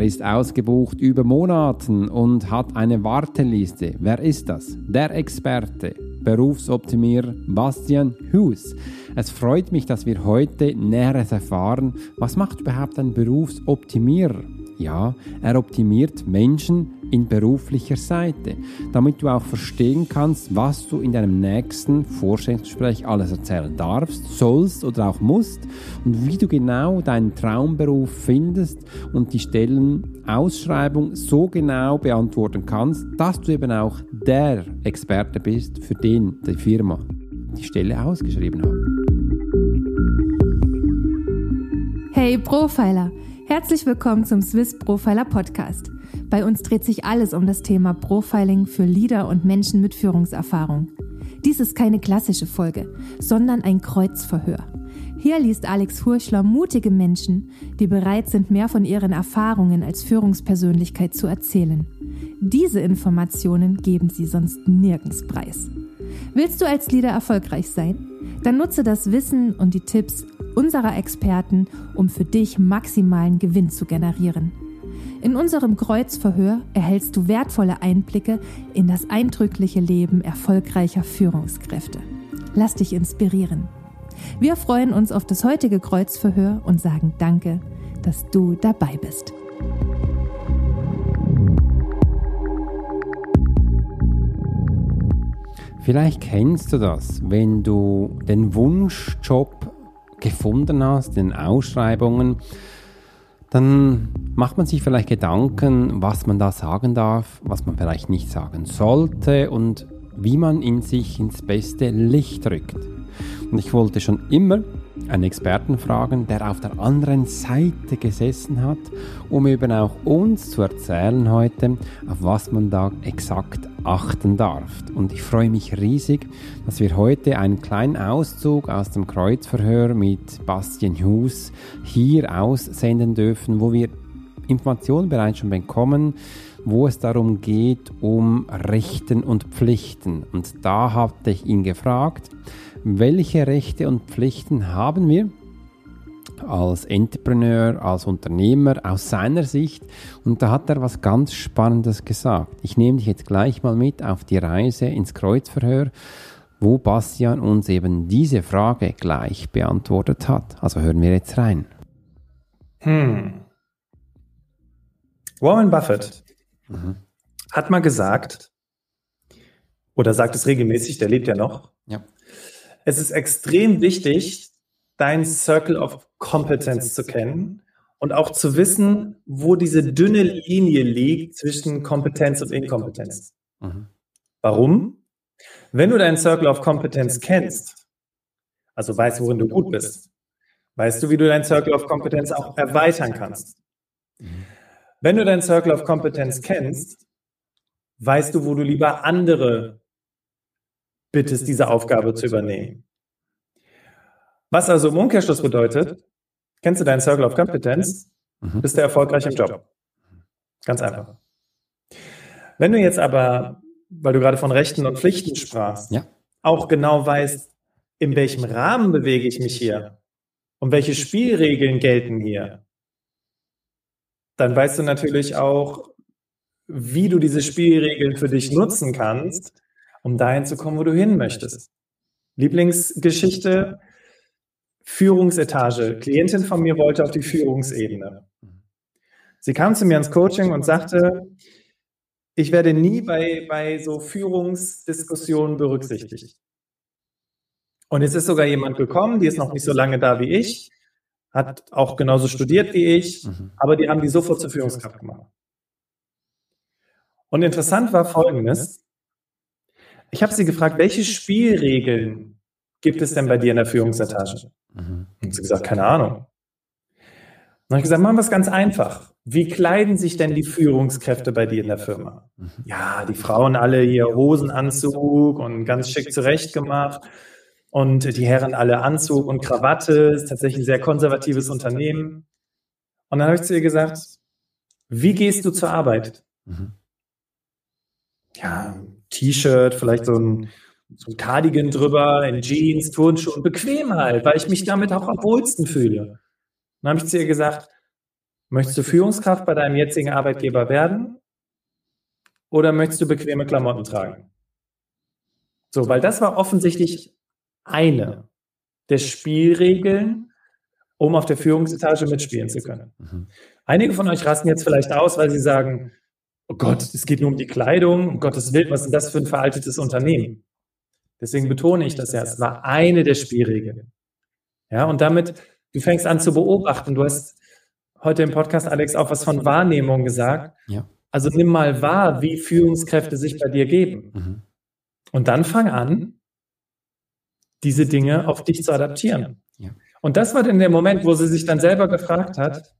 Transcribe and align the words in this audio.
Er 0.00 0.06
ist 0.06 0.22
ausgebucht 0.22 0.98
über 0.98 1.24
Monaten 1.24 2.08
und 2.08 2.50
hat 2.50 2.74
eine 2.74 3.04
Warteliste. 3.04 3.96
Wer 3.98 4.18
ist 4.18 4.48
das? 4.48 4.78
Der 4.88 5.14
Experte, 5.14 5.94
Berufsoptimierer 6.22 7.34
Bastian 7.46 8.14
Hughes. 8.32 8.74
Es 9.14 9.28
freut 9.28 9.72
mich, 9.72 9.84
dass 9.84 10.06
wir 10.06 10.24
heute 10.24 10.74
Näheres 10.74 11.32
erfahren. 11.32 11.92
Was 12.16 12.36
macht 12.36 12.62
überhaupt 12.62 12.98
ein 12.98 13.12
Berufsoptimierer? 13.12 14.42
Ja, 14.80 15.14
er 15.42 15.58
optimiert 15.58 16.26
Menschen 16.26 16.92
in 17.10 17.28
beruflicher 17.28 17.96
Seite, 17.96 18.56
damit 18.92 19.20
du 19.20 19.28
auch 19.28 19.42
verstehen 19.42 20.08
kannst, 20.08 20.56
was 20.56 20.88
du 20.88 21.00
in 21.00 21.12
deinem 21.12 21.38
nächsten 21.38 22.06
Vorstellungsgespräch 22.06 23.06
alles 23.06 23.30
erzählen 23.30 23.76
darfst, 23.76 24.24
sollst 24.38 24.82
oder 24.82 25.10
auch 25.10 25.20
musst 25.20 25.60
und 26.06 26.26
wie 26.26 26.38
du 26.38 26.48
genau 26.48 27.02
deinen 27.02 27.34
Traumberuf 27.34 28.10
findest 28.10 28.78
und 29.12 29.34
die 29.34 29.38
Stellenausschreibung 29.38 31.14
so 31.14 31.46
genau 31.46 31.98
beantworten 31.98 32.64
kannst, 32.64 33.04
dass 33.18 33.38
du 33.38 33.52
eben 33.52 33.70
auch 33.70 34.00
der 34.10 34.64
Experte 34.84 35.40
bist, 35.40 35.84
für 35.84 35.94
den 35.94 36.38
die 36.46 36.54
Firma 36.54 36.98
die 37.54 37.64
Stelle 37.64 38.02
ausgeschrieben 38.02 38.62
hat. 38.62 38.72
Hey 42.14 42.38
Profiler! 42.38 43.10
Herzlich 43.52 43.84
willkommen 43.84 44.24
zum 44.24 44.42
Swiss 44.42 44.78
Profiler 44.78 45.24
Podcast. 45.24 45.90
Bei 46.26 46.44
uns 46.44 46.62
dreht 46.62 46.84
sich 46.84 47.04
alles 47.04 47.34
um 47.34 47.48
das 47.48 47.62
Thema 47.62 47.94
Profiling 47.94 48.64
für 48.66 48.84
Leader 48.84 49.26
und 49.26 49.44
Menschen 49.44 49.80
mit 49.80 49.92
Führungserfahrung. 49.92 50.92
Dies 51.44 51.58
ist 51.58 51.74
keine 51.74 51.98
klassische 51.98 52.46
Folge, 52.46 52.94
sondern 53.18 53.62
ein 53.62 53.80
Kreuzverhör. 53.80 54.68
Hier 55.18 55.40
liest 55.40 55.68
Alex 55.68 56.06
Hurschler 56.06 56.44
mutige 56.44 56.92
Menschen, 56.92 57.50
die 57.80 57.88
bereit 57.88 58.30
sind, 58.30 58.52
mehr 58.52 58.68
von 58.68 58.84
ihren 58.84 59.10
Erfahrungen 59.10 59.82
als 59.82 60.04
Führungspersönlichkeit 60.04 61.14
zu 61.14 61.26
erzählen. 61.26 61.88
Diese 62.40 62.78
Informationen 62.78 63.78
geben 63.78 64.10
sie 64.10 64.26
sonst 64.26 64.68
nirgends 64.68 65.26
preis. 65.26 65.68
Willst 66.34 66.60
du 66.60 66.68
als 66.68 66.92
Leader 66.92 67.10
erfolgreich 67.10 67.68
sein? 67.68 68.06
Dann 68.44 68.58
nutze 68.58 68.84
das 68.84 69.10
Wissen 69.10 69.56
und 69.56 69.74
die 69.74 69.80
Tipps 69.80 70.24
unserer 70.60 70.94
Experten, 70.98 71.68
um 71.94 72.10
für 72.10 72.26
dich 72.26 72.58
maximalen 72.58 73.38
Gewinn 73.38 73.70
zu 73.70 73.86
generieren. 73.86 74.52
In 75.22 75.34
unserem 75.34 75.74
Kreuzverhör 75.74 76.60
erhältst 76.74 77.16
du 77.16 77.28
wertvolle 77.28 77.80
Einblicke 77.80 78.40
in 78.74 78.86
das 78.86 79.08
eindrückliche 79.08 79.80
Leben 79.80 80.20
erfolgreicher 80.20 81.02
Führungskräfte. 81.02 82.00
Lass 82.54 82.74
dich 82.74 82.92
inspirieren. 82.92 83.68
Wir 84.38 84.54
freuen 84.54 84.92
uns 84.92 85.12
auf 85.12 85.24
das 85.24 85.44
heutige 85.44 85.80
Kreuzverhör 85.80 86.60
und 86.64 86.78
sagen 86.78 87.14
Danke, 87.16 87.60
dass 88.02 88.28
du 88.28 88.54
dabei 88.54 88.98
bist. 89.00 89.32
Vielleicht 95.80 96.20
kennst 96.20 96.74
du 96.74 96.78
das, 96.78 97.22
wenn 97.24 97.62
du 97.62 98.18
den 98.28 98.54
Wunschjob 98.54 99.79
gefunden 100.20 100.82
hast 100.82 101.16
in 101.16 101.32
Ausschreibungen, 101.32 102.36
dann 103.50 104.08
macht 104.36 104.56
man 104.56 104.66
sich 104.66 104.82
vielleicht 104.82 105.08
Gedanken, 105.08 106.00
was 106.00 106.26
man 106.26 106.38
da 106.38 106.52
sagen 106.52 106.94
darf, 106.94 107.40
was 107.42 107.66
man 107.66 107.76
vielleicht 107.76 108.08
nicht 108.08 108.30
sagen 108.30 108.64
sollte 108.64 109.50
und 109.50 109.86
wie 110.16 110.36
man 110.36 110.62
in 110.62 110.82
sich 110.82 111.18
ins 111.18 111.42
beste 111.42 111.90
Licht 111.90 112.46
rückt. 112.46 112.76
Und 113.50 113.58
ich 113.58 113.72
wollte 113.72 114.00
schon 114.00 114.20
immer 114.30 114.60
einen 115.08 115.24
Experten 115.24 115.78
fragen, 115.78 116.26
der 116.26 116.48
auf 116.48 116.60
der 116.60 116.78
anderen 116.78 117.26
Seite 117.26 117.96
gesessen 117.98 118.62
hat, 118.62 118.78
um 119.28 119.46
eben 119.46 119.72
auch 119.72 119.92
uns 120.04 120.50
zu 120.50 120.62
erzählen 120.62 121.30
heute, 121.30 121.76
auf 122.08 122.18
was 122.20 122.52
man 122.52 122.70
da 122.70 122.92
exakt 123.02 123.68
achten 123.84 124.36
darf. 124.36 124.84
Und 124.94 125.12
ich 125.12 125.22
freue 125.22 125.50
mich 125.50 125.76
riesig, 125.78 126.26
dass 126.66 126.80
wir 126.80 126.96
heute 126.96 127.38
einen 127.38 127.60
kleinen 127.60 127.96
Auszug 127.96 128.68
aus 128.68 128.90
dem 128.90 129.06
Kreuzverhör 129.06 129.94
mit 129.94 130.44
Bastian 130.46 130.96
Hughes 130.96 131.52
hier 131.84 132.40
aussenden 132.40 133.14
dürfen, 133.14 133.60
wo 133.60 133.72
wir 133.72 133.88
Informationen 134.48 135.08
bereits 135.08 135.38
schon 135.38 135.50
bekommen, 135.50 136.14
wo 136.64 136.86
es 136.86 136.98
darum 136.98 137.40
geht, 137.40 137.90
um 138.00 138.46
Rechten 138.50 139.22
und 139.22 139.44
Pflichten. 139.44 140.24
Und 140.32 140.64
da 140.64 140.92
hatte 140.92 141.30
ich 141.30 141.46
ihn 141.46 141.62
gefragt, 141.62 142.30
welche 142.84 143.46
Rechte 143.46 143.88
und 143.88 144.02
Pflichten 144.10 144.68
haben 144.68 145.08
wir 145.08 145.30
als 146.48 146.84
Entrepreneur, 146.84 147.82
als 147.82 148.04
Unternehmer 148.04 148.80
aus 148.84 149.10
seiner 149.10 149.44
Sicht. 149.44 149.84
Und 150.24 150.42
da 150.42 150.50
hat 150.50 150.68
er 150.70 150.80
was 150.80 151.00
ganz 151.00 151.32
Spannendes 151.32 152.04
gesagt. 152.04 152.58
Ich 152.62 152.76
nehme 152.76 152.98
dich 152.98 153.06
jetzt 153.06 153.26
gleich 153.26 153.62
mal 153.62 153.76
mit 153.76 154.02
auf 154.02 154.24
die 154.24 154.38
Reise 154.38 154.86
ins 154.86 155.14
Kreuzverhör, 155.14 155.90
wo 156.60 156.78
Bastian 156.78 157.40
uns 157.40 157.68
eben 157.68 158.08
diese 158.08 158.42
Frage 158.42 158.92
gleich 158.92 159.50
beantwortet 159.50 160.28
hat. 160.28 160.62
Also 160.62 160.80
hören 160.80 161.00
wir 161.00 161.10
jetzt 161.10 161.38
rein. 161.38 161.66
Hm. 162.80 163.40
Warren 165.40 165.70
Buffett 165.70 166.24
mhm. 166.68 166.96
hat 167.52 167.70
mal 167.70 167.80
gesagt, 167.80 168.52
oder 169.94 170.14
sagt 170.14 170.34
es 170.34 170.46
regelmäßig, 170.46 170.98
der 170.98 171.08
lebt 171.08 171.28
ja 171.28 171.34
noch, 171.34 171.72
ja 171.86 172.04
es 172.84 172.98
ist 172.98 173.10
extrem 173.10 173.80
wichtig, 173.80 174.49
dein 175.00 175.24
Circle 175.24 175.76
of 175.76 176.06
Competence 176.18 176.94
zu 176.94 177.04
kennen 177.04 177.62
und 177.98 178.12
auch 178.12 178.30
zu 178.30 178.56
wissen, 178.56 179.16
wo 179.24 179.56
diese 179.56 179.92
dünne 179.92 180.22
Linie 180.22 180.82
liegt 180.82 181.36
zwischen 181.36 181.82
Kompetenz 181.82 182.42
und 182.42 182.52
Inkompetenz. 182.52 183.34
Mhm. 183.60 183.88
Warum? 184.42 185.04
Wenn 185.72 185.90
du 185.90 185.98
deinen 185.98 186.18
Circle 186.18 186.48
of 186.48 186.60
Competence 186.60 187.20
kennst, 187.20 187.86
also 188.74 188.96
weißt, 188.96 189.20
worin 189.22 189.38
du 189.38 189.48
gut 189.48 189.70
bist, 189.70 190.10
weißt 190.76 191.02
du, 191.02 191.10
wie 191.10 191.16
du 191.16 191.26
deinen 191.26 191.44
Circle 191.44 191.72
of 191.72 191.86
Competence 191.86 192.30
auch 192.30 192.56
erweitern 192.58 193.12
kannst. 193.14 193.58
Mhm. 194.18 194.44
Wenn 195.00 195.16
du 195.16 195.24
deinen 195.24 195.42
Circle 195.42 195.72
of 195.72 195.84
Competence 195.84 196.42
kennst, 196.42 197.06
weißt 197.98 198.34
du, 198.34 198.44
wo 198.44 198.54
du 198.54 198.62
lieber 198.62 199.04
andere 199.04 199.80
bittest, 201.10 201.48
diese 201.48 201.68
Aufgabe 201.68 202.12
zu 202.12 202.26
übernehmen. 202.26 202.84
Was 204.50 204.68
also 204.68 204.88
im 204.88 204.98
Umkehrschluss 204.98 205.42
bedeutet, 205.42 206.02
kennst 206.62 206.80
du 206.80 206.84
deinen 206.84 207.00
Circle 207.00 207.24
of 207.24 207.34
Competence, 207.34 208.10
mhm. 208.40 208.60
bist 208.60 208.76
du 208.76 208.82
erfolgreich 208.82 209.26
im 209.26 209.32
Job. 209.32 209.64
Ganz 210.64 210.82
einfach. 210.82 211.16
Wenn 212.58 212.72
du 212.72 212.78
jetzt 212.78 212.98
aber, 212.98 213.62
weil 213.88 214.12
du 214.12 214.20
gerade 214.20 214.36
von 214.36 214.52
Rechten 214.52 214.86
und 214.86 214.98
Pflichten 214.98 215.34
sprachst, 215.36 215.92
ja. 215.92 216.06
auch 216.42 216.68
genau 216.68 217.06
weißt, 217.06 217.50
in 217.98 218.16
welchem 218.16 218.44
Rahmen 218.44 218.92
bewege 218.92 219.26
ich 219.26 219.38
mich 219.38 219.56
hier 219.56 219.98
und 220.58 220.72
welche 220.72 220.94
Spielregeln 220.94 221.78
gelten 221.78 222.20
hier, 222.20 222.64
dann 224.36 224.56
weißt 224.56 224.78
du 224.78 224.82
natürlich 224.82 225.36
auch, 225.36 225.90
wie 226.66 227.08
du 227.08 227.18
diese 227.18 227.42
Spielregeln 227.42 228.16
für 228.16 228.28
dich 228.28 228.52
nutzen 228.52 228.92
kannst, 228.92 229.52
um 230.02 230.16
dahin 230.16 230.46
zu 230.46 230.56
kommen, 230.56 230.78
wo 230.78 230.84
du 230.84 230.92
hin 230.92 231.16
möchtest. 231.16 231.70
Lieblingsgeschichte, 232.36 233.80
Führungsetage. 234.84 235.98
Klientin 235.98 236.44
von 236.44 236.60
mir 236.60 236.76
wollte 236.76 237.04
auf 237.04 237.10
die 237.10 237.22
Führungsebene. 237.22 238.26
Sie 239.40 239.54
kam 239.54 239.74
zu 239.74 239.86
mir 239.86 239.96
ins 239.96 240.10
Coaching 240.10 240.52
und 240.52 240.64
sagte, 240.64 241.28
ich 242.34 242.52
werde 242.52 242.74
nie 242.74 243.00
bei, 243.00 243.46
bei 243.48 243.78
so 243.78 244.00
Führungsdiskussionen 244.00 245.56
berücksichtigt. 245.56 246.36
Und 247.88 248.02
es 248.02 248.14
ist 248.14 248.26
sogar 248.26 248.46
jemand 248.46 248.76
gekommen, 248.76 249.20
die 249.20 249.26
ist 249.26 249.38
noch 249.38 249.52
nicht 249.52 249.64
so 249.64 249.72
lange 249.72 249.98
da 249.98 250.20
wie 250.20 250.30
ich, 250.30 250.70
hat 251.32 251.64
auch 251.72 251.96
genauso 251.96 252.28
studiert 252.28 252.72
wie 252.72 252.96
ich, 252.96 253.26
aber 253.56 253.76
die 253.76 253.88
haben 253.88 254.00
die 254.00 254.08
sofort 254.08 254.40
zur 254.40 254.50
Führungskraft 254.50 254.98
gemacht. 254.98 255.26
Und 257.30 257.42
interessant 257.42 257.92
war 257.92 258.04
Folgendes. 258.04 258.84
Ich 260.10 260.22
habe 260.22 260.32
sie 260.32 260.44
gefragt, 260.44 260.78
welche 260.78 261.04
Spielregeln 261.04 262.40
gibt 262.80 263.00
es 263.02 263.14
denn 263.14 263.26
bei 263.26 263.38
dir 263.38 263.50
in 263.50 263.56
der 263.56 263.66
Führungsetage? 263.66 264.50
Mhm. 264.74 265.06
Und 265.22 265.34
sie 265.34 265.42
gesagt, 265.42 265.64
keine 265.64 265.84
Ahnung. 265.84 266.26
Dann 267.68 267.76
habe 267.76 267.78
ich 267.78 267.84
gesagt, 267.84 268.02
machen 268.02 268.16
wir 268.16 268.22
es 268.22 268.30
ganz 268.30 268.48
einfach. 268.48 269.12
Wie 269.24 269.48
kleiden 269.48 269.96
sich 269.96 270.16
denn 270.16 270.34
die 270.34 270.42
Führungskräfte 270.42 271.30
bei 271.32 271.46
dir 271.46 271.62
in 271.62 271.68
der 271.68 271.78
Firma? 271.78 272.30
Mhm. 272.36 272.50
Ja, 272.64 273.04
die 273.04 273.14
Frauen 273.14 273.54
alle 273.54 273.80
hier 273.80 274.06
Hosenanzug 274.06 275.38
und 275.38 275.64
ganz 275.66 275.90
schick 275.90 276.12
zurechtgemacht. 276.12 277.02
Und 277.70 278.16
die 278.16 278.26
Herren 278.26 278.54
alle 278.54 278.82
Anzug 278.82 279.26
und 279.26 279.44
Krawatte. 279.44 280.10
Ist 280.14 280.28
tatsächlich 280.28 280.62
ein 280.62 280.64
sehr 280.64 280.80
konservatives 280.80 281.48
Unternehmen. 281.48 282.26
Und 283.08 283.18
dann 283.18 283.28
habe 283.28 283.36
ich 283.36 283.42
zu 283.42 283.54
ihr 283.54 283.60
gesagt, 283.60 283.98
wie 284.88 285.14
gehst 285.14 285.44
du 285.44 285.50
zur 285.52 285.70
Arbeit? 285.70 286.24
Mhm. 286.46 286.72
Ja, 288.34 288.74
T-Shirt, 289.10 289.74
vielleicht 289.74 290.06
so 290.06 290.14
ein, 290.14 290.48
so 290.96 291.12
ein 291.12 291.16
Cardigan 291.16 291.70
drüber, 291.70 292.26
in 292.26 292.40
Jeans, 292.42 292.90
Turnschuhe 292.90 293.34
und 293.34 293.42
bequem 293.42 293.92
halt, 293.94 294.24
weil 294.24 294.36
ich 294.36 294.48
mich 294.48 294.64
damit 294.64 294.92
auch 294.92 295.08
am 295.08 295.22
wohlsten 295.22 295.66
fühle. 295.66 296.18
Dann 296.82 296.90
habe 296.90 296.98
ich 296.98 297.10
zu 297.10 297.18
ihr 297.18 297.26
gesagt, 297.26 297.68
Möchtest 298.50 298.78
du 298.78 298.82
Führungskraft 298.82 299.46
bei 299.46 299.54
deinem 299.54 299.76
jetzigen 299.76 300.10
Arbeitgeber 300.10 300.68
werden? 300.68 301.18
Oder 302.50 302.72
möchtest 302.72 303.00
du 303.00 303.06
bequeme 303.06 303.46
Klamotten 303.46 303.84
tragen? 303.84 304.28
So, 305.72 305.88
weil 305.88 306.00
das 306.00 306.20
war 306.20 306.36
offensichtlich 306.36 307.16
eine 307.62 308.28
der 308.88 308.98
Spielregeln, 308.98 310.32
um 310.98 311.14
auf 311.14 311.26
der 311.26 311.36
Führungsetage 311.36 312.06
mitspielen 312.08 312.48
zu 312.48 312.60
können. 312.60 312.92
Mhm. 312.98 313.28
Einige 313.64 313.94
von 313.94 314.08
euch 314.08 314.26
rasten 314.26 314.48
jetzt 314.48 314.64
vielleicht 314.64 314.90
aus, 314.90 315.16
weil 315.16 315.30
sie 315.30 315.38
sagen, 315.38 315.92
oh 316.48 316.56
Gott, 316.56 316.82
es 316.82 317.06
geht 317.06 317.20
nur 317.20 317.30
um 317.30 317.36
die 317.36 317.46
Kleidung, 317.46 318.08
um 318.08 318.18
Gottes 318.18 318.52
Willen, 318.52 318.70
was 318.70 318.84
ist 318.84 318.92
das 318.92 319.12
für 319.12 319.18
ein 319.18 319.26
veraltetes 319.26 319.78
Unternehmen? 319.78 320.42
Deswegen 321.20 321.48
betone 321.48 321.84
ich 321.86 321.94
das 321.94 322.12
ja, 322.12 322.22
es 322.22 322.40
war 322.40 322.64
eine 322.64 323.02
der 323.02 323.14
Spielregeln. 323.14 323.92
Ja, 324.70 324.84
und 324.84 325.00
damit, 325.00 325.34
du 325.74 325.80
fängst 325.80 326.06
an 326.06 326.20
zu 326.20 326.32
beobachten. 326.32 326.94
Du 326.94 327.04
hast 327.04 327.38
heute 328.02 328.22
im 328.22 328.30
Podcast, 328.30 328.68
Alex, 328.68 328.94
auch 328.94 329.10
was 329.10 329.24
von 329.24 329.44
Wahrnehmung 329.44 330.04
gesagt. 330.04 330.56
Ja. 330.68 330.88
Also 331.10 331.28
nimm 331.28 331.48
mal 331.48 331.82
wahr, 331.82 332.22
wie 332.22 332.36
Führungskräfte 332.36 333.16
sich 333.16 333.38
bei 333.38 333.48
dir 333.48 333.66
geben. 333.66 334.12
Mhm. 334.14 334.42
Und 335.12 335.28
dann 335.28 335.44
fang 335.44 335.68
an, 335.68 336.20
diese 337.62 337.86
Dinge 337.86 338.28
auf 338.28 338.44
dich 338.44 338.62
zu 338.62 338.72
adaptieren. 338.72 339.42
Ja. 339.58 339.70
Und 340.00 340.16
das 340.16 340.34
war 340.34 340.42
dann 340.42 340.58
der 340.58 340.70
Moment, 340.70 341.04
wo 341.04 341.14
sie 341.14 341.26
sich 341.26 341.44
dann 341.44 341.60
selber 341.60 341.88
gefragt 341.88 342.38
hat, 342.38 342.74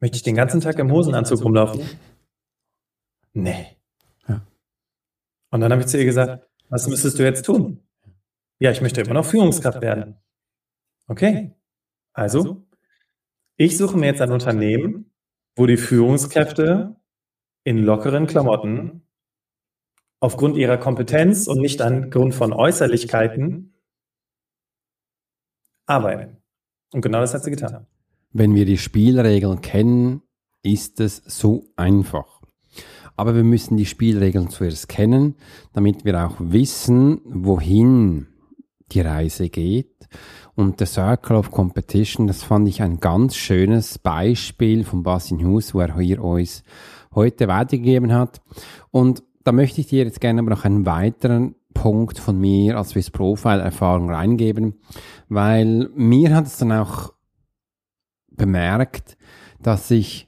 möchte 0.00 0.16
ich 0.16 0.22
den 0.22 0.36
ganzen 0.36 0.60
Tag 0.60 0.78
im 0.78 0.92
Hosenanzug 0.92 1.42
rumlaufen? 1.42 1.82
Nee. 3.32 3.76
Ja. 4.28 4.46
Und 5.50 5.60
dann 5.60 5.72
habe 5.72 5.82
ich 5.82 5.88
zu 5.88 5.98
ihr 5.98 6.04
gesagt, 6.04 6.47
was 6.68 6.88
müsstest 6.88 7.18
du 7.18 7.24
jetzt 7.24 7.44
tun? 7.44 7.82
Ja, 8.60 8.70
ich 8.70 8.80
möchte 8.80 9.00
immer 9.00 9.14
noch 9.14 9.24
Führungskraft 9.24 9.80
werden. 9.80 10.16
Okay. 11.06 11.54
Also, 12.12 12.66
ich 13.56 13.76
suche 13.76 13.96
mir 13.96 14.06
jetzt 14.06 14.20
ein 14.20 14.32
Unternehmen, 14.32 15.12
wo 15.56 15.66
die 15.66 15.76
Führungskräfte 15.76 16.96
in 17.64 17.78
lockeren 17.78 18.26
Klamotten 18.26 19.06
aufgrund 20.20 20.56
ihrer 20.56 20.78
Kompetenz 20.78 21.46
und 21.46 21.60
nicht 21.60 21.80
angrund 21.80 22.34
von 22.34 22.52
Äußerlichkeiten 22.52 23.74
arbeiten. 25.86 26.38
Und 26.92 27.02
genau 27.02 27.20
das 27.20 27.34
hat 27.34 27.44
sie 27.44 27.50
getan. 27.50 27.86
Wenn 28.30 28.54
wir 28.54 28.64
die 28.64 28.78
Spielregeln 28.78 29.60
kennen, 29.60 30.22
ist 30.62 31.00
es 31.00 31.16
so 31.16 31.72
einfach. 31.76 32.37
Aber 33.18 33.34
wir 33.34 33.42
müssen 33.42 33.76
die 33.76 33.84
Spielregeln 33.84 34.48
zuerst 34.48 34.88
kennen, 34.88 35.34
damit 35.72 36.04
wir 36.04 36.24
auch 36.24 36.36
wissen, 36.38 37.20
wohin 37.24 38.28
die 38.92 39.00
Reise 39.00 39.48
geht. 39.48 40.08
Und 40.54 40.78
der 40.78 40.86
Circle 40.86 41.34
of 41.34 41.50
Competition, 41.50 42.28
das 42.28 42.44
fand 42.44 42.68
ich 42.68 42.80
ein 42.80 43.00
ganz 43.00 43.34
schönes 43.34 43.98
Beispiel 43.98 44.84
von 44.84 45.02
Bastian 45.02 45.44
Hus, 45.44 45.74
wo 45.74 45.80
er 45.80 45.98
hier 45.98 46.22
uns 46.22 46.62
heute 47.12 47.48
weitergegeben 47.48 48.12
hat. 48.12 48.40
Und 48.92 49.24
da 49.42 49.50
möchte 49.50 49.80
ich 49.80 49.88
dir 49.88 50.04
jetzt 50.04 50.20
gerne 50.20 50.40
aber 50.40 50.50
noch 50.50 50.64
einen 50.64 50.86
weiteren 50.86 51.56
Punkt 51.74 52.20
von 52.20 52.38
mir 52.38 52.78
als 52.78 52.90
Swiss 52.90 53.10
Profile 53.10 53.62
Erfahrung 53.62 54.10
reingeben, 54.10 54.74
weil 55.28 55.90
mir 55.92 56.36
hat 56.36 56.46
es 56.46 56.58
dann 56.58 56.70
auch 56.70 57.14
bemerkt, 58.30 59.16
dass 59.60 59.90
ich 59.90 60.27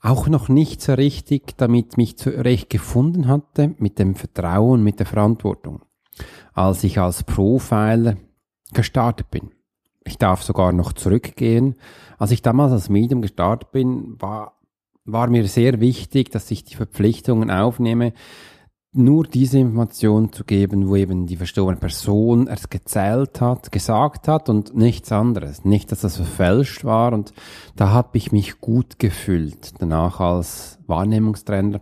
auch 0.00 0.28
noch 0.28 0.48
nicht 0.48 0.80
so 0.80 0.94
richtig 0.94 1.56
damit 1.56 1.96
mich 1.96 2.16
zurecht 2.16 2.70
gefunden 2.70 3.28
hatte 3.28 3.74
mit 3.78 3.98
dem 3.98 4.14
Vertrauen, 4.14 4.82
mit 4.82 4.98
der 4.98 5.06
Verantwortung, 5.06 5.82
als 6.52 6.84
ich 6.84 6.98
als 6.98 7.22
Profiler 7.24 8.16
gestartet 8.72 9.30
bin. 9.30 9.50
Ich 10.04 10.16
darf 10.16 10.42
sogar 10.42 10.72
noch 10.72 10.92
zurückgehen. 10.92 11.76
Als 12.18 12.30
ich 12.30 12.40
damals 12.40 12.72
als 12.72 12.88
Medium 12.88 13.20
gestartet 13.20 13.70
bin, 13.72 14.20
war 14.20 14.60
war 15.04 15.28
mir 15.28 15.46
sehr 15.48 15.80
wichtig, 15.80 16.30
dass 16.30 16.50
ich 16.50 16.64
die 16.64 16.74
Verpflichtungen 16.74 17.50
aufnehme, 17.50 18.12
nur 18.92 19.24
diese 19.24 19.58
Information 19.58 20.32
zu 20.32 20.44
geben, 20.44 20.88
wo 20.88 20.96
eben 20.96 21.26
die 21.26 21.36
verstorbene 21.36 21.78
Person 21.78 22.48
es 22.48 22.68
gezählt 22.70 23.40
hat, 23.40 23.70
gesagt 23.70 24.26
hat 24.26 24.48
und 24.48 24.76
nichts 24.76 25.12
anderes. 25.12 25.64
Nicht, 25.64 25.92
dass 25.92 26.00
das 26.00 26.16
verfälscht 26.16 26.84
war 26.84 27.12
und 27.12 27.32
da 27.76 27.90
habe 27.90 28.18
ich 28.18 28.32
mich 28.32 28.60
gut 28.60 28.98
gefühlt. 28.98 29.80
Danach 29.80 30.18
als 30.18 30.78
Wahrnehmungstrainer 30.88 31.80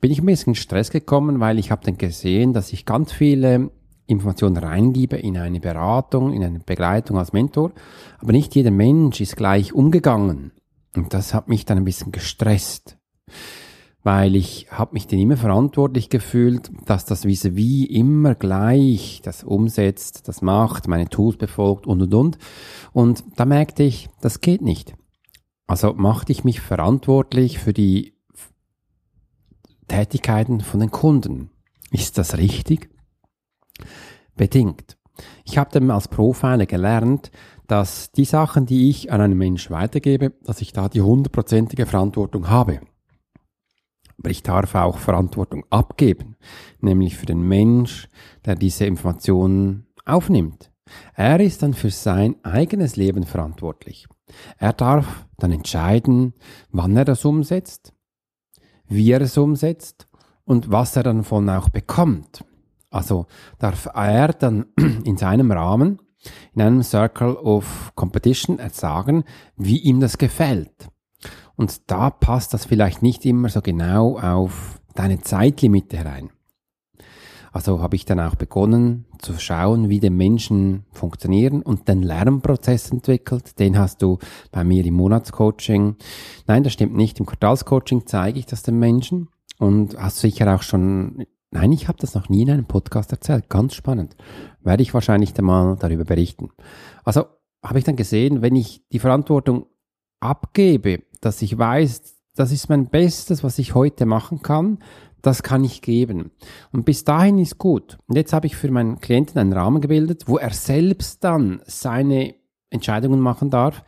bin 0.00 0.10
ich 0.10 0.20
ein 0.20 0.26
bisschen 0.26 0.52
in 0.52 0.54
Stress 0.54 0.90
gekommen, 0.90 1.38
weil 1.40 1.58
ich 1.58 1.70
habe 1.70 1.84
dann 1.84 1.98
gesehen, 1.98 2.54
dass 2.54 2.72
ich 2.72 2.86
ganz 2.86 3.12
viele 3.12 3.70
Informationen 4.06 4.56
reingebe 4.56 5.16
in 5.16 5.36
eine 5.36 5.60
Beratung, 5.60 6.32
in 6.32 6.42
eine 6.42 6.60
Begleitung 6.60 7.18
als 7.18 7.34
Mentor, 7.34 7.72
aber 8.20 8.32
nicht 8.32 8.54
jeder 8.54 8.70
Mensch 8.70 9.20
ist 9.20 9.36
gleich 9.36 9.74
umgegangen 9.74 10.52
und 10.96 11.12
das 11.12 11.34
hat 11.34 11.48
mich 11.48 11.66
dann 11.66 11.76
ein 11.76 11.84
bisschen 11.84 12.10
gestresst, 12.10 12.96
weil 14.08 14.36
ich 14.36 14.68
habe 14.70 14.94
mich 14.94 15.06
dann 15.06 15.18
immer 15.18 15.36
verantwortlich 15.36 16.08
gefühlt, 16.08 16.70
dass 16.86 17.04
das 17.04 17.26
vis-à-vis 17.26 17.90
immer 17.90 18.34
gleich 18.34 19.20
das 19.22 19.44
umsetzt, 19.44 20.28
das 20.28 20.40
macht, 20.40 20.88
meine 20.88 21.10
Tools 21.10 21.36
befolgt 21.36 21.86
und 21.86 22.00
und 22.00 22.14
und. 22.14 22.38
Und 22.94 23.22
da 23.36 23.44
merkte 23.44 23.82
ich, 23.82 24.08
das 24.22 24.40
geht 24.40 24.62
nicht. 24.62 24.94
Also 25.66 25.92
machte 25.92 26.32
ich 26.32 26.42
mich 26.42 26.62
verantwortlich 26.62 27.58
für 27.58 27.74
die 27.74 28.14
Tätigkeiten 29.88 30.62
von 30.62 30.80
den 30.80 30.90
Kunden. 30.90 31.50
Ist 31.90 32.16
das 32.16 32.38
richtig? 32.38 32.88
Bedingt. 34.36 34.96
Ich 35.44 35.58
habe 35.58 35.68
dann 35.70 35.90
als 35.90 36.08
Profiler 36.08 36.64
gelernt, 36.64 37.30
dass 37.66 38.10
die 38.12 38.24
Sachen, 38.24 38.64
die 38.64 38.88
ich 38.88 39.12
an 39.12 39.20
einen 39.20 39.36
Mensch 39.36 39.70
weitergebe, 39.70 40.32
dass 40.44 40.62
ich 40.62 40.72
da 40.72 40.88
die 40.88 41.02
hundertprozentige 41.02 41.84
Verantwortung 41.84 42.48
habe. 42.48 42.80
Aber 44.18 44.30
ich 44.30 44.42
darf 44.42 44.74
auch 44.74 44.98
Verantwortung 44.98 45.64
abgeben, 45.70 46.36
nämlich 46.80 47.16
für 47.16 47.26
den 47.26 47.40
Mensch, 47.40 48.08
der 48.44 48.56
diese 48.56 48.84
Informationen 48.84 49.86
aufnimmt. 50.04 50.72
Er 51.14 51.40
ist 51.40 51.62
dann 51.62 51.74
für 51.74 51.90
sein 51.90 52.36
eigenes 52.42 52.96
Leben 52.96 53.24
verantwortlich. 53.24 54.08
Er 54.58 54.72
darf 54.72 55.26
dann 55.36 55.52
entscheiden, 55.52 56.34
wann 56.70 56.96
er 56.96 57.04
das 57.04 57.24
umsetzt, 57.24 57.92
wie 58.86 59.10
er 59.10 59.20
es 59.20 59.38
umsetzt 59.38 60.08
und 60.44 60.70
was 60.70 60.96
er 60.96 61.02
dann 61.02 61.24
von 61.24 61.48
auch 61.48 61.68
bekommt. 61.68 62.44
Also 62.90 63.26
darf 63.58 63.86
er 63.94 64.28
dann 64.28 64.66
in 65.04 65.16
seinem 65.16 65.52
Rahmen 65.52 66.00
in 66.54 66.62
einem 66.62 66.82
Circle 66.82 67.36
of 67.36 67.92
Competition 67.94 68.58
sagen, 68.72 69.24
wie 69.56 69.78
ihm 69.78 70.00
das 70.00 70.18
gefällt. 70.18 70.88
Und 71.58 71.90
da 71.90 72.08
passt 72.08 72.54
das 72.54 72.64
vielleicht 72.64 73.02
nicht 73.02 73.26
immer 73.26 73.48
so 73.48 73.60
genau 73.60 74.16
auf 74.16 74.80
deine 74.94 75.20
Zeitlimite 75.20 75.96
herein. 75.96 76.30
Also 77.52 77.80
habe 77.80 77.96
ich 77.96 78.04
dann 78.04 78.20
auch 78.20 78.36
begonnen 78.36 79.06
zu 79.18 79.36
schauen, 79.38 79.88
wie 79.88 79.98
die 79.98 80.08
Menschen 80.08 80.84
funktionieren 80.92 81.62
und 81.62 81.88
den 81.88 82.02
Lernprozess 82.02 82.92
entwickelt. 82.92 83.58
Den 83.58 83.76
hast 83.76 84.02
du 84.02 84.18
bei 84.52 84.62
mir 84.62 84.86
im 84.86 84.94
Monatscoaching. 84.94 85.96
Nein, 86.46 86.62
das 86.62 86.74
stimmt 86.74 86.94
nicht. 86.94 87.18
Im 87.18 87.26
Quartalscoaching 87.26 88.06
zeige 88.06 88.38
ich 88.38 88.46
das 88.46 88.62
den 88.62 88.78
Menschen 88.78 89.28
und 89.58 89.98
hast 89.98 90.20
sicher 90.20 90.54
auch 90.54 90.62
schon 90.62 91.26
Nein, 91.50 91.72
ich 91.72 91.88
habe 91.88 91.98
das 91.98 92.14
noch 92.14 92.28
nie 92.28 92.42
in 92.42 92.50
einem 92.50 92.66
Podcast 92.66 93.10
erzählt. 93.10 93.48
Ganz 93.48 93.74
spannend. 93.74 94.14
Werde 94.60 94.82
ich 94.82 94.94
wahrscheinlich 94.94 95.32
dann 95.32 95.46
mal 95.46 95.76
darüber 95.80 96.04
berichten. 96.04 96.50
Also 97.02 97.24
habe 97.64 97.78
ich 97.78 97.84
dann 97.84 97.96
gesehen, 97.96 98.42
wenn 98.42 98.54
ich 98.54 98.84
die 98.92 98.98
Verantwortung 98.98 99.66
abgebe, 100.20 101.02
dass 101.20 101.42
ich 101.42 101.56
weiß, 101.56 102.02
das 102.36 102.52
ist 102.52 102.68
mein 102.68 102.88
Bestes, 102.88 103.42
was 103.42 103.58
ich 103.58 103.74
heute 103.74 104.06
machen 104.06 104.42
kann, 104.42 104.78
das 105.22 105.42
kann 105.42 105.64
ich 105.64 105.82
geben. 105.82 106.30
Und 106.72 106.84
bis 106.84 107.04
dahin 107.04 107.38
ist 107.38 107.58
gut. 107.58 107.98
Und 108.06 108.16
jetzt 108.16 108.32
habe 108.32 108.46
ich 108.46 108.56
für 108.56 108.70
meinen 108.70 109.00
Klienten 109.00 109.38
einen 109.38 109.52
Rahmen 109.52 109.80
gebildet, 109.80 110.24
wo 110.26 110.38
er 110.38 110.52
selbst 110.52 111.24
dann 111.24 111.60
seine 111.66 112.34
Entscheidungen 112.70 113.20
machen 113.20 113.50
darf, 113.50 113.82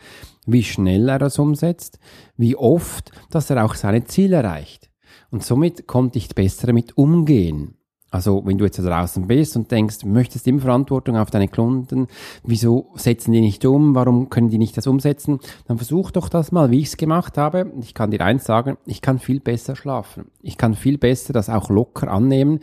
wie 0.46 0.64
schnell 0.64 1.08
er 1.08 1.18
das 1.18 1.38
umsetzt, 1.38 1.98
wie 2.36 2.56
oft, 2.56 3.12
dass 3.30 3.50
er 3.50 3.64
auch 3.64 3.74
seine 3.74 4.04
Ziele 4.04 4.36
erreicht. 4.36 4.90
Und 5.30 5.44
somit 5.44 5.86
konnte 5.86 6.18
ich 6.18 6.34
besser 6.34 6.66
damit 6.66 6.96
umgehen. 6.96 7.76
Also 8.10 8.42
wenn 8.44 8.58
du 8.58 8.64
jetzt 8.64 8.78
da 8.78 8.82
draußen 8.82 9.26
bist 9.26 9.56
und 9.56 9.70
denkst, 9.70 9.98
du 10.00 10.08
möchtest 10.08 10.46
immer 10.48 10.60
Verantwortung 10.60 11.16
auf 11.16 11.30
deine 11.30 11.48
Kunden, 11.48 12.08
wieso 12.42 12.90
setzen 12.94 13.32
die 13.32 13.40
nicht 13.40 13.64
um, 13.64 13.94
warum 13.94 14.30
können 14.30 14.48
die 14.48 14.58
nicht 14.58 14.76
das 14.76 14.86
umsetzen, 14.86 15.38
dann 15.66 15.76
versuch 15.76 16.10
doch 16.10 16.28
das 16.28 16.50
mal, 16.50 16.70
wie 16.70 16.80
ich 16.80 16.88
es 16.88 16.96
gemacht 16.96 17.38
habe. 17.38 17.72
Ich 17.80 17.94
kann 17.94 18.10
dir 18.10 18.20
eins 18.20 18.44
sagen, 18.44 18.78
ich 18.84 19.00
kann 19.00 19.18
viel 19.18 19.40
besser 19.40 19.76
schlafen. 19.76 20.26
Ich 20.42 20.58
kann 20.58 20.74
viel 20.74 20.98
besser 20.98 21.32
das 21.32 21.48
auch 21.48 21.70
locker 21.70 22.10
annehmen, 22.10 22.60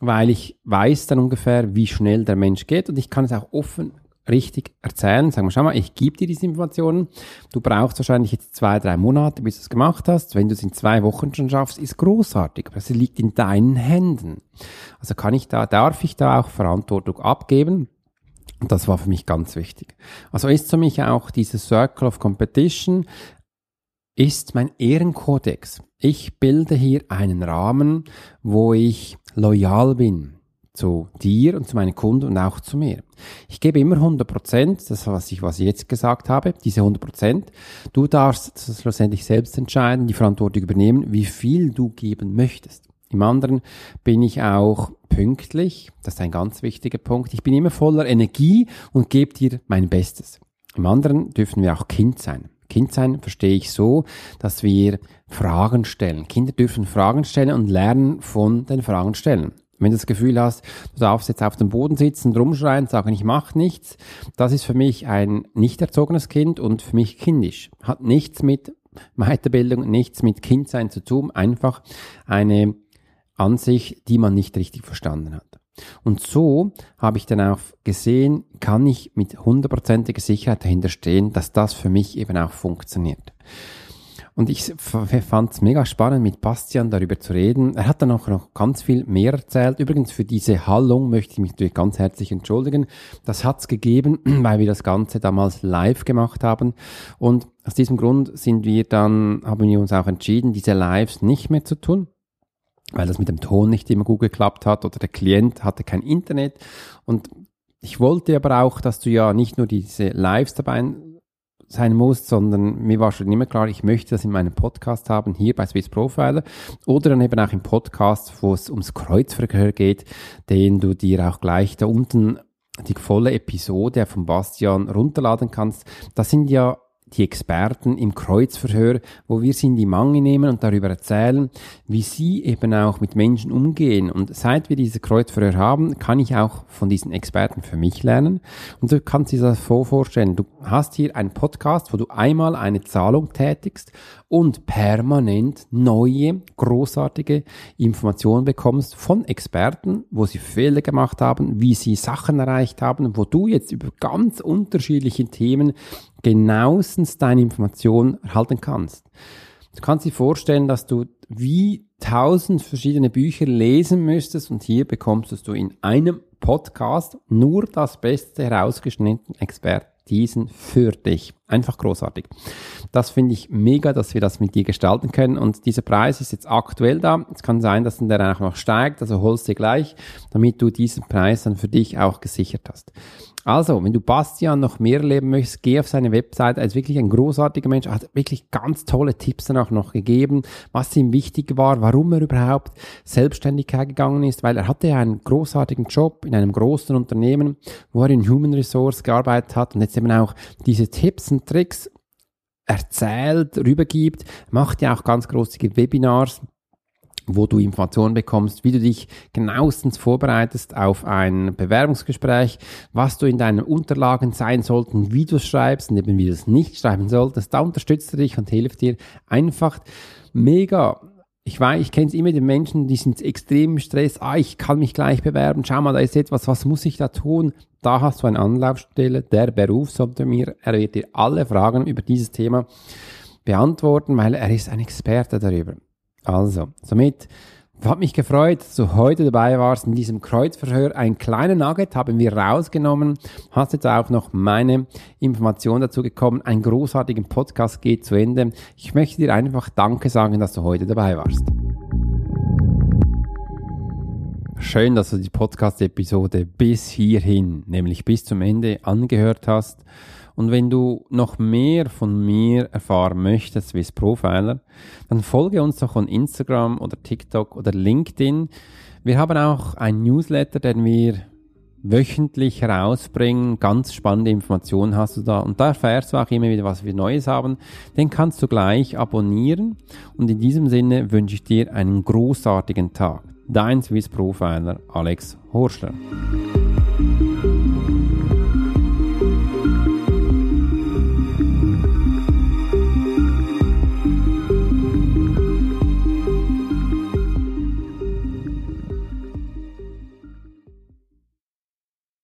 weil 0.00 0.30
ich 0.30 0.58
weiß 0.64 1.06
dann 1.08 1.18
ungefähr, 1.18 1.74
wie 1.74 1.86
schnell 1.86 2.24
der 2.24 2.36
Mensch 2.36 2.66
geht 2.66 2.88
und 2.88 2.98
ich 2.98 3.10
kann 3.10 3.26
es 3.26 3.32
auch 3.32 3.52
offen 3.52 3.92
richtig 4.28 4.74
erzählen. 4.82 5.30
Sagen 5.30 5.46
wir, 5.46 5.50
schau 5.50 5.62
mal, 5.62 5.76
ich 5.76 5.94
gebe 5.94 6.16
dir 6.16 6.26
diese 6.26 6.46
Informationen. 6.46 7.08
Du 7.52 7.60
brauchst 7.60 7.98
wahrscheinlich 7.98 8.32
jetzt 8.32 8.54
zwei, 8.54 8.78
drei 8.78 8.96
Monate, 8.96 9.42
bis 9.42 9.56
du 9.56 9.60
es 9.62 9.68
gemacht 9.68 10.08
hast. 10.08 10.34
Wenn 10.34 10.48
du 10.48 10.54
es 10.54 10.62
in 10.62 10.72
zwei 10.72 11.02
Wochen 11.02 11.34
schon 11.34 11.50
schaffst, 11.50 11.78
ist 11.78 11.96
großartig. 11.96 12.68
Aber 12.68 12.76
es 12.76 12.88
liegt 12.90 13.18
in 13.20 13.34
deinen 13.34 13.76
Händen. 13.76 14.42
Also 14.98 15.14
kann 15.14 15.34
ich 15.34 15.48
da, 15.48 15.66
darf 15.66 16.04
ich 16.04 16.16
da 16.16 16.40
auch 16.40 16.48
Verantwortung 16.48 17.20
abgeben? 17.20 17.88
Und 18.60 18.72
das 18.72 18.88
war 18.88 18.98
für 18.98 19.08
mich 19.08 19.26
ganz 19.26 19.54
wichtig. 19.56 19.94
Also 20.32 20.48
ist 20.48 20.70
für 20.70 20.78
mich 20.78 21.02
auch 21.02 21.30
dieses 21.30 21.66
Circle 21.66 22.08
of 22.08 22.18
Competition 22.18 23.06
ist 24.18 24.54
mein 24.54 24.70
Ehrenkodex. 24.78 25.82
Ich 25.98 26.38
bilde 26.38 26.74
hier 26.74 27.04
einen 27.08 27.42
Rahmen, 27.42 28.04
wo 28.42 28.72
ich 28.72 29.18
loyal 29.34 29.94
bin 29.94 30.35
zu 30.76 31.08
dir 31.22 31.56
und 31.56 31.66
zu 31.66 31.76
meinen 31.76 31.94
Kunden 31.94 32.26
und 32.26 32.38
auch 32.38 32.60
zu 32.60 32.76
mir. 32.76 33.02
Ich 33.48 33.60
gebe 33.60 33.80
immer 33.80 33.96
100 33.96 34.26
Prozent, 34.26 34.90
das 34.90 35.06
was 35.06 35.32
ich, 35.32 35.42
was 35.42 35.58
ich 35.58 35.66
jetzt 35.66 35.88
gesagt 35.88 36.28
habe, 36.28 36.54
diese 36.64 36.80
100 36.80 37.00
Prozent. 37.00 37.52
Du 37.92 38.06
darfst 38.06 38.80
schlussendlich 38.80 39.24
selbst 39.24 39.56
entscheiden, 39.58 40.06
die 40.06 40.14
Verantwortung 40.14 40.62
übernehmen, 40.62 41.12
wie 41.12 41.24
viel 41.24 41.70
du 41.70 41.90
geben 41.90 42.34
möchtest. 42.34 42.88
Im 43.10 43.22
anderen 43.22 43.62
bin 44.04 44.22
ich 44.22 44.42
auch 44.42 44.90
pünktlich, 45.08 45.90
das 46.02 46.14
ist 46.14 46.20
ein 46.20 46.30
ganz 46.30 46.62
wichtiger 46.62 46.98
Punkt. 46.98 47.32
Ich 47.32 47.42
bin 47.42 47.54
immer 47.54 47.70
voller 47.70 48.06
Energie 48.06 48.66
und 48.92 49.10
gebe 49.10 49.32
dir 49.32 49.60
mein 49.68 49.88
Bestes. 49.88 50.40
Im 50.76 50.86
anderen 50.86 51.30
dürfen 51.30 51.62
wir 51.62 51.72
auch 51.72 51.88
Kind 51.88 52.18
sein. 52.18 52.50
Kind 52.68 52.92
sein 52.92 53.20
verstehe 53.20 53.54
ich 53.54 53.70
so, 53.70 54.04
dass 54.38 54.62
wir 54.62 54.98
Fragen 55.28 55.84
stellen. 55.84 56.28
Kinder 56.28 56.52
dürfen 56.52 56.84
Fragen 56.84 57.24
stellen 57.24 57.52
und 57.52 57.68
lernen 57.68 58.20
von 58.20 58.66
den 58.66 58.82
Fragen 58.82 59.14
stellen. 59.14 59.52
Wenn 59.78 59.90
du 59.90 59.96
das 59.96 60.06
Gefühl 60.06 60.40
hast, 60.40 60.64
du 60.94 61.00
darfst 61.00 61.28
jetzt 61.28 61.42
auf 61.42 61.56
dem 61.56 61.68
Boden 61.68 61.96
sitzen, 61.96 62.36
rumschreien, 62.36 62.86
sagen, 62.86 63.12
ich 63.12 63.24
mache 63.24 63.56
nichts, 63.58 63.96
das 64.36 64.52
ist 64.52 64.64
für 64.64 64.74
mich 64.74 65.06
ein 65.06 65.46
nicht 65.54 65.80
erzogenes 65.82 66.28
Kind 66.28 66.60
und 66.60 66.82
für 66.82 66.96
mich 66.96 67.18
kindisch. 67.18 67.70
Hat 67.82 68.00
nichts 68.00 68.42
mit 68.42 68.74
Weiterbildung, 69.16 69.90
nichts 69.90 70.22
mit 70.22 70.42
Kindsein 70.42 70.90
zu 70.90 71.04
tun, 71.04 71.30
einfach 71.30 71.82
eine 72.26 72.74
Ansicht, 73.34 74.08
die 74.08 74.18
man 74.18 74.34
nicht 74.34 74.56
richtig 74.56 74.84
verstanden 74.84 75.34
hat. 75.34 75.60
Und 76.02 76.20
so 76.20 76.72
habe 76.96 77.18
ich 77.18 77.26
dann 77.26 77.40
auch 77.40 77.58
gesehen, 77.84 78.44
kann 78.60 78.86
ich 78.86 79.12
mit 79.14 79.44
hundertprozentiger 79.44 80.20
Sicherheit 80.20 80.64
dahinter 80.64 80.88
stehen, 80.88 81.32
dass 81.32 81.52
das 81.52 81.74
für 81.74 81.90
mich 81.90 82.16
eben 82.16 82.36
auch 82.38 82.52
funktioniert. 82.52 83.34
Und 84.36 84.50
ich 84.50 84.74
fand 84.76 85.52
es 85.52 85.62
mega 85.62 85.86
spannend, 85.86 86.22
mit 86.22 86.42
Bastian 86.42 86.90
darüber 86.90 87.18
zu 87.18 87.32
reden. 87.32 87.74
Er 87.74 87.88
hat 87.88 88.02
dann 88.02 88.10
auch 88.10 88.28
noch 88.28 88.52
ganz 88.52 88.82
viel 88.82 89.02
mehr 89.06 89.32
erzählt. 89.32 89.80
Übrigens 89.80 90.12
für 90.12 90.26
diese 90.26 90.66
Hallung 90.66 91.08
möchte 91.08 91.32
ich 91.32 91.38
mich 91.38 91.52
natürlich 91.52 91.72
ganz 91.72 91.98
herzlich 91.98 92.30
entschuldigen. 92.32 92.84
Das 93.24 93.44
hat 93.44 93.60
es 93.60 93.66
gegeben, 93.66 94.18
weil 94.24 94.58
wir 94.58 94.66
das 94.66 94.82
Ganze 94.82 95.20
damals 95.20 95.62
live 95.62 96.04
gemacht 96.04 96.44
haben. 96.44 96.74
Und 97.18 97.48
aus 97.64 97.72
diesem 97.72 97.96
Grund 97.96 98.38
sind 98.38 98.66
wir 98.66 98.84
dann, 98.84 99.40
haben 99.42 99.66
wir 99.66 99.80
uns 99.80 99.94
auch 99.94 100.06
entschieden, 100.06 100.52
diese 100.52 100.74
Lives 100.74 101.22
nicht 101.22 101.48
mehr 101.48 101.64
zu 101.64 101.74
tun 101.74 102.08
weil 102.92 103.08
das 103.08 103.18
mit 103.18 103.28
dem 103.28 103.40
Ton 103.40 103.68
nicht 103.68 103.90
immer 103.90 104.04
gut 104.04 104.20
geklappt 104.20 104.64
hat 104.64 104.84
oder 104.84 105.00
der 105.00 105.08
Klient 105.08 105.64
hatte 105.64 105.82
kein 105.82 106.02
Internet. 106.02 106.54
Und 107.04 107.28
ich 107.80 107.98
wollte 107.98 108.36
aber 108.36 108.62
auch, 108.62 108.80
dass 108.80 109.00
du 109.00 109.10
ja 109.10 109.32
nicht 109.32 109.58
nur 109.58 109.66
diese 109.66 110.08
Lives 110.10 110.54
dabei 110.54 110.84
sein 111.68 111.94
muss, 111.94 112.26
sondern 112.26 112.82
mir 112.82 113.00
war 113.00 113.12
schon 113.12 113.30
immer 113.30 113.46
klar, 113.46 113.68
ich 113.68 113.82
möchte 113.82 114.10
das 114.10 114.24
in 114.24 114.30
meinem 114.30 114.52
Podcast 114.52 115.10
haben, 115.10 115.34
hier 115.34 115.54
bei 115.54 115.66
Swiss 115.66 115.88
Profiler 115.88 116.42
oder 116.86 117.10
dann 117.10 117.20
eben 117.20 117.38
auch 117.38 117.52
im 117.52 117.62
Podcast, 117.62 118.42
wo 118.42 118.54
es 118.54 118.70
ums 118.70 118.94
Kreuzverkehr 118.94 119.72
geht, 119.72 120.04
den 120.48 120.80
du 120.80 120.94
dir 120.94 121.28
auch 121.28 121.40
gleich 121.40 121.76
da 121.76 121.86
unten 121.86 122.38
die 122.86 122.94
volle 122.94 123.32
Episode 123.32 124.04
von 124.06 124.26
Bastian 124.26 124.90
runterladen 124.90 125.50
kannst. 125.50 125.84
Das 126.14 126.30
sind 126.30 126.50
ja 126.50 126.76
die 127.12 127.22
Experten 127.22 127.98
im 127.98 128.14
Kreuzverhör, 128.14 129.00
wo 129.28 129.40
wir 129.40 129.54
sie 129.54 129.68
in 129.68 129.76
die 129.76 129.86
Mangel 129.86 130.20
nehmen 130.20 130.50
und 130.50 130.64
darüber 130.64 130.88
erzählen, 130.88 131.50
wie 131.86 132.02
sie 132.02 132.44
eben 132.44 132.74
auch 132.74 133.00
mit 133.00 133.14
Menschen 133.14 133.52
umgehen. 133.52 134.10
Und 134.10 134.34
seit 134.34 134.68
wir 134.68 134.76
diese 134.76 134.98
Kreuzverhör 134.98 135.54
haben, 135.54 135.98
kann 135.98 136.18
ich 136.18 136.34
auch 136.34 136.64
von 136.66 136.88
diesen 136.88 137.12
Experten 137.12 137.62
für 137.62 137.76
mich 137.76 138.02
lernen. 138.02 138.40
Und 138.80 138.90
du 138.90 139.00
kannst 139.00 139.30
dir 139.32 139.40
das 139.40 139.60
vorstellen. 139.60 140.34
Du 140.34 140.46
hast 140.62 140.94
hier 140.94 141.14
einen 141.14 141.30
Podcast, 141.30 141.92
wo 141.92 141.96
du 141.96 142.08
einmal 142.08 142.56
eine 142.56 142.82
Zahlung 142.82 143.32
tätigst 143.32 143.92
und 144.28 144.66
permanent 144.66 145.68
neue, 145.70 146.42
großartige 146.56 147.44
Informationen 147.76 148.44
bekommst 148.44 148.96
von 148.96 149.24
Experten, 149.24 150.04
wo 150.10 150.26
sie 150.26 150.38
Fehler 150.38 150.82
gemacht 150.82 151.20
haben, 151.20 151.60
wie 151.60 151.74
sie 151.74 151.94
Sachen 151.94 152.40
erreicht 152.40 152.82
haben, 152.82 153.16
wo 153.16 153.24
du 153.24 153.46
jetzt 153.46 153.70
über 153.70 153.90
ganz 154.00 154.40
unterschiedliche 154.40 155.26
Themen 155.26 155.74
genauestens 156.26 157.18
deine 157.18 157.40
Informationen 157.40 158.18
erhalten 158.24 158.60
kannst. 158.60 159.06
Du 159.76 159.80
kannst 159.80 160.04
dir 160.04 160.10
vorstellen, 160.10 160.66
dass 160.66 160.84
du 160.84 161.04
wie 161.28 161.86
tausend 162.00 162.64
verschiedene 162.64 163.10
Bücher 163.10 163.46
lesen 163.46 164.00
müsstest 164.04 164.50
und 164.50 164.64
hier 164.64 164.88
bekommst 164.88 165.46
du 165.46 165.52
in 165.52 165.74
einem 165.82 166.22
Podcast 166.40 167.16
nur 167.28 167.66
das 167.66 168.00
Beste 168.00 168.42
herausgeschnitten 168.42 169.36
Expertisen 169.36 170.48
für 170.48 170.90
dich. 170.90 171.32
Einfach 171.46 171.78
großartig. 171.78 172.24
Das 172.90 173.10
finde 173.10 173.34
ich 173.34 173.48
mega, 173.50 173.92
dass 173.92 174.12
wir 174.12 174.20
das 174.20 174.40
mit 174.40 174.56
dir 174.56 174.64
gestalten 174.64 175.12
können. 175.12 175.38
Und 175.38 175.64
dieser 175.64 175.82
Preis 175.82 176.20
ist 176.20 176.32
jetzt 176.32 176.50
aktuell 176.50 176.98
da. 176.98 177.24
Es 177.32 177.44
kann 177.44 177.60
sein, 177.60 177.84
dass 177.84 177.98
der 177.98 178.32
auch 178.34 178.40
noch 178.40 178.56
steigt. 178.56 179.00
Also 179.00 179.20
holst 179.20 179.46
dir 179.46 179.54
gleich, 179.54 179.94
damit 180.32 180.60
du 180.60 180.70
diesen 180.70 181.04
Preis 181.04 181.44
dann 181.44 181.54
für 181.54 181.68
dich 181.68 181.98
auch 181.98 182.20
gesichert 182.20 182.68
hast. 182.68 182.90
Also, 183.46 183.84
wenn 183.84 183.92
du 183.92 184.00
Bastian 184.00 184.58
noch 184.58 184.80
mehr 184.80 184.98
erleben 184.98 185.30
möchtest, 185.30 185.62
geh 185.62 185.78
auf 185.78 185.86
seine 185.86 186.10
Website. 186.10 186.58
Er 186.58 186.64
ist 186.64 186.74
wirklich 186.74 186.98
ein 186.98 187.08
großartiger 187.08 187.68
Mensch. 187.68 187.86
Er 187.86 187.94
hat 187.94 188.10
wirklich 188.12 188.50
ganz 188.50 188.86
tolle 188.86 189.16
Tipps 189.16 189.44
dann 189.44 189.56
auch 189.56 189.70
noch 189.70 189.92
gegeben, 189.92 190.42
was 190.72 190.96
ihm 190.96 191.12
wichtig 191.12 191.56
war, 191.56 191.80
warum 191.80 192.12
er 192.12 192.22
überhaupt 192.22 192.76
Selbstständigkeit 193.04 193.90
gegangen 193.90 194.24
ist, 194.24 194.42
weil 194.42 194.56
er 194.56 194.66
hatte 194.66 194.92
einen 194.96 195.20
großartigen 195.22 195.84
Job 195.84 196.24
in 196.24 196.34
einem 196.34 196.50
großen 196.50 196.96
Unternehmen, 196.96 197.56
wo 197.92 198.02
er 198.02 198.10
in 198.10 198.28
Human 198.28 198.52
Resource 198.52 199.04
gearbeitet 199.04 199.54
hat 199.54 199.76
und 199.76 199.80
jetzt 199.80 199.96
eben 199.96 200.10
auch 200.10 200.34
diese 200.66 200.90
Tipps 200.90 201.30
und 201.30 201.46
Tricks 201.46 201.88
erzählt, 202.66 203.58
rübergibt, 203.58 204.24
macht 204.50 204.82
ja 204.82 204.92
auch 204.92 205.04
ganz 205.04 205.28
große 205.28 205.60
Webinars 205.76 206.40
wo 207.26 207.46
du 207.46 207.58
Informationen 207.58 208.14
bekommst, 208.14 208.64
wie 208.64 208.72
du 208.72 208.80
dich 208.80 209.08
genauestens 209.32 209.98
vorbereitest 209.98 210.76
auf 210.76 211.04
ein 211.04 211.54
Bewerbungsgespräch, 211.56 212.58
was 212.92 213.18
du 213.18 213.26
in 213.26 213.38
deinen 213.38 213.60
Unterlagen 213.60 214.32
sein 214.32 214.62
sollten, 214.62 215.12
wie 215.12 215.24
du 215.24 215.36
es 215.36 215.46
schreibst 215.46 215.90
und 215.90 215.96
eben 215.96 216.18
wie 216.18 216.26
du 216.26 216.32
es 216.32 216.46
nicht 216.46 216.76
schreiben 216.76 217.08
solltest. 217.08 217.52
Da 217.52 217.60
unterstützt 217.60 218.12
er 218.14 218.18
dich 218.18 218.38
und 218.38 218.50
hilft 218.50 218.80
dir 218.80 218.96
einfach 219.26 219.78
mega. 220.32 221.00
Ich 221.44 221.60
weiß, 221.60 221.80
ich 221.80 221.92
kenne 221.92 222.08
es 222.08 222.14
immer, 222.14 222.32
die 222.32 222.40
Menschen, 222.40 222.88
die 222.88 222.96
sind 222.96 223.22
extrem 223.22 223.72
im 223.72 223.78
Stress. 223.78 224.20
Ah, 224.20 224.36
ich 224.36 224.58
kann 224.58 224.80
mich 224.80 224.94
gleich 224.94 225.22
bewerben. 225.22 225.64
Schau 225.64 225.80
mal, 225.80 225.92
da 225.92 226.00
ist 226.00 226.16
etwas. 226.16 226.48
Was 226.48 226.64
muss 226.64 226.84
ich 226.84 226.96
da 226.96 227.08
tun? 227.08 227.52
Da 227.82 228.00
hast 228.00 228.22
du 228.22 228.26
eine 228.26 228.40
Anlaufstelle, 228.40 229.22
der 229.22 229.52
Berufsoptimierer. 229.52 230.54
Er 230.60 230.72
wird 230.72 230.96
dir 230.96 231.06
alle 231.12 231.46
Fragen 231.46 231.86
über 231.86 232.02
dieses 232.02 232.32
Thema 232.32 232.66
beantworten, 233.44 234.16
weil 234.16 234.34
er 234.34 234.50
ist 234.50 234.68
ein 234.68 234.80
Experte 234.80 235.38
darüber. 235.38 235.74
Also, 236.26 236.68
somit 236.82 237.28
hat 237.84 238.00
mich 238.00 238.12
gefreut, 238.12 238.60
dass 238.60 238.74
du 238.74 238.94
heute 238.94 239.24
dabei 239.24 239.60
warst 239.60 239.86
in 239.86 239.94
diesem 239.94 240.20
Kreuzverhör. 240.20 240.96
Ein 240.96 241.18
kleiner 241.18 241.54
Nugget 241.54 241.94
haben 241.94 242.18
wir 242.18 242.32
rausgenommen. 242.36 243.14
Hast 243.52 243.74
jetzt 243.74 243.86
auch 243.86 244.10
noch 244.10 244.32
meine 244.32 244.86
Information 245.20 245.82
dazu 245.82 246.02
gekommen. 246.02 246.42
Ein 246.42 246.62
großartiger 246.62 247.22
Podcast 247.22 247.80
geht 247.80 248.04
zu 248.04 248.16
Ende. 248.16 248.50
Ich 248.76 248.94
möchte 248.94 249.18
dir 249.18 249.32
einfach 249.32 249.68
Danke 249.68 250.10
sagen, 250.10 250.40
dass 250.40 250.52
du 250.52 250.62
heute 250.62 250.86
dabei 250.86 251.16
warst. 251.16 251.44
Schön, 254.58 254.96
dass 254.96 255.10
du 255.10 255.18
die 255.18 255.30
Podcast-Episode 255.30 256.44
bis 256.44 256.88
hierhin, 256.88 257.62
nämlich 257.66 258.04
bis 258.04 258.24
zum 258.24 258.42
Ende 258.42 258.80
angehört 258.82 259.46
hast. 259.46 259.84
Und 260.36 260.50
wenn 260.50 260.70
du 260.70 261.06
noch 261.08 261.38
mehr 261.38 261.88
von 261.88 262.24
mir 262.24 262.68
erfahren 262.70 263.22
möchtest, 263.22 263.70
Swiss 263.70 263.90
Profiler, 263.90 264.60
dann 265.08 265.22
folge 265.22 265.62
uns 265.62 265.76
doch 265.76 265.96
on 265.96 266.06
Instagram 266.06 266.78
oder 266.78 267.02
TikTok 267.02 267.56
oder 267.56 267.72
LinkedIn. 267.72 268.50
Wir 269.02 269.18
haben 269.18 269.36
auch 269.36 269.74
ein 269.74 270.02
Newsletter, 270.02 270.60
den 270.60 270.84
wir 270.84 271.22
wöchentlich 271.82 272.62
herausbringen. 272.62 273.58
Ganz 273.58 273.94
spannende 273.94 274.30
Informationen 274.30 274.96
hast 274.96 275.16
du 275.16 275.22
da. 275.22 275.38
Und 275.40 275.60
da 275.60 275.68
erfährst 275.68 276.12
du 276.12 276.16
auch 276.16 276.30
immer 276.30 276.48
wieder, 276.48 276.64
was 276.64 276.84
wir 276.84 276.94
Neues 276.94 277.26
haben. 277.26 277.58
Den 277.96 278.10
kannst 278.10 278.42
du 278.42 278.48
gleich 278.48 278.98
abonnieren. 278.98 279.76
Und 280.16 280.30
in 280.30 280.38
diesem 280.38 280.68
Sinne 280.68 281.12
wünsche 281.12 281.34
ich 281.34 281.44
dir 281.44 281.72
einen 281.72 282.04
großartigen 282.04 282.92
Tag. 282.92 283.22
Dein 283.48 283.82
Swiss 283.82 284.08
Profiler 284.08 284.80
Alex 284.88 285.38
Horschler. 285.52 285.94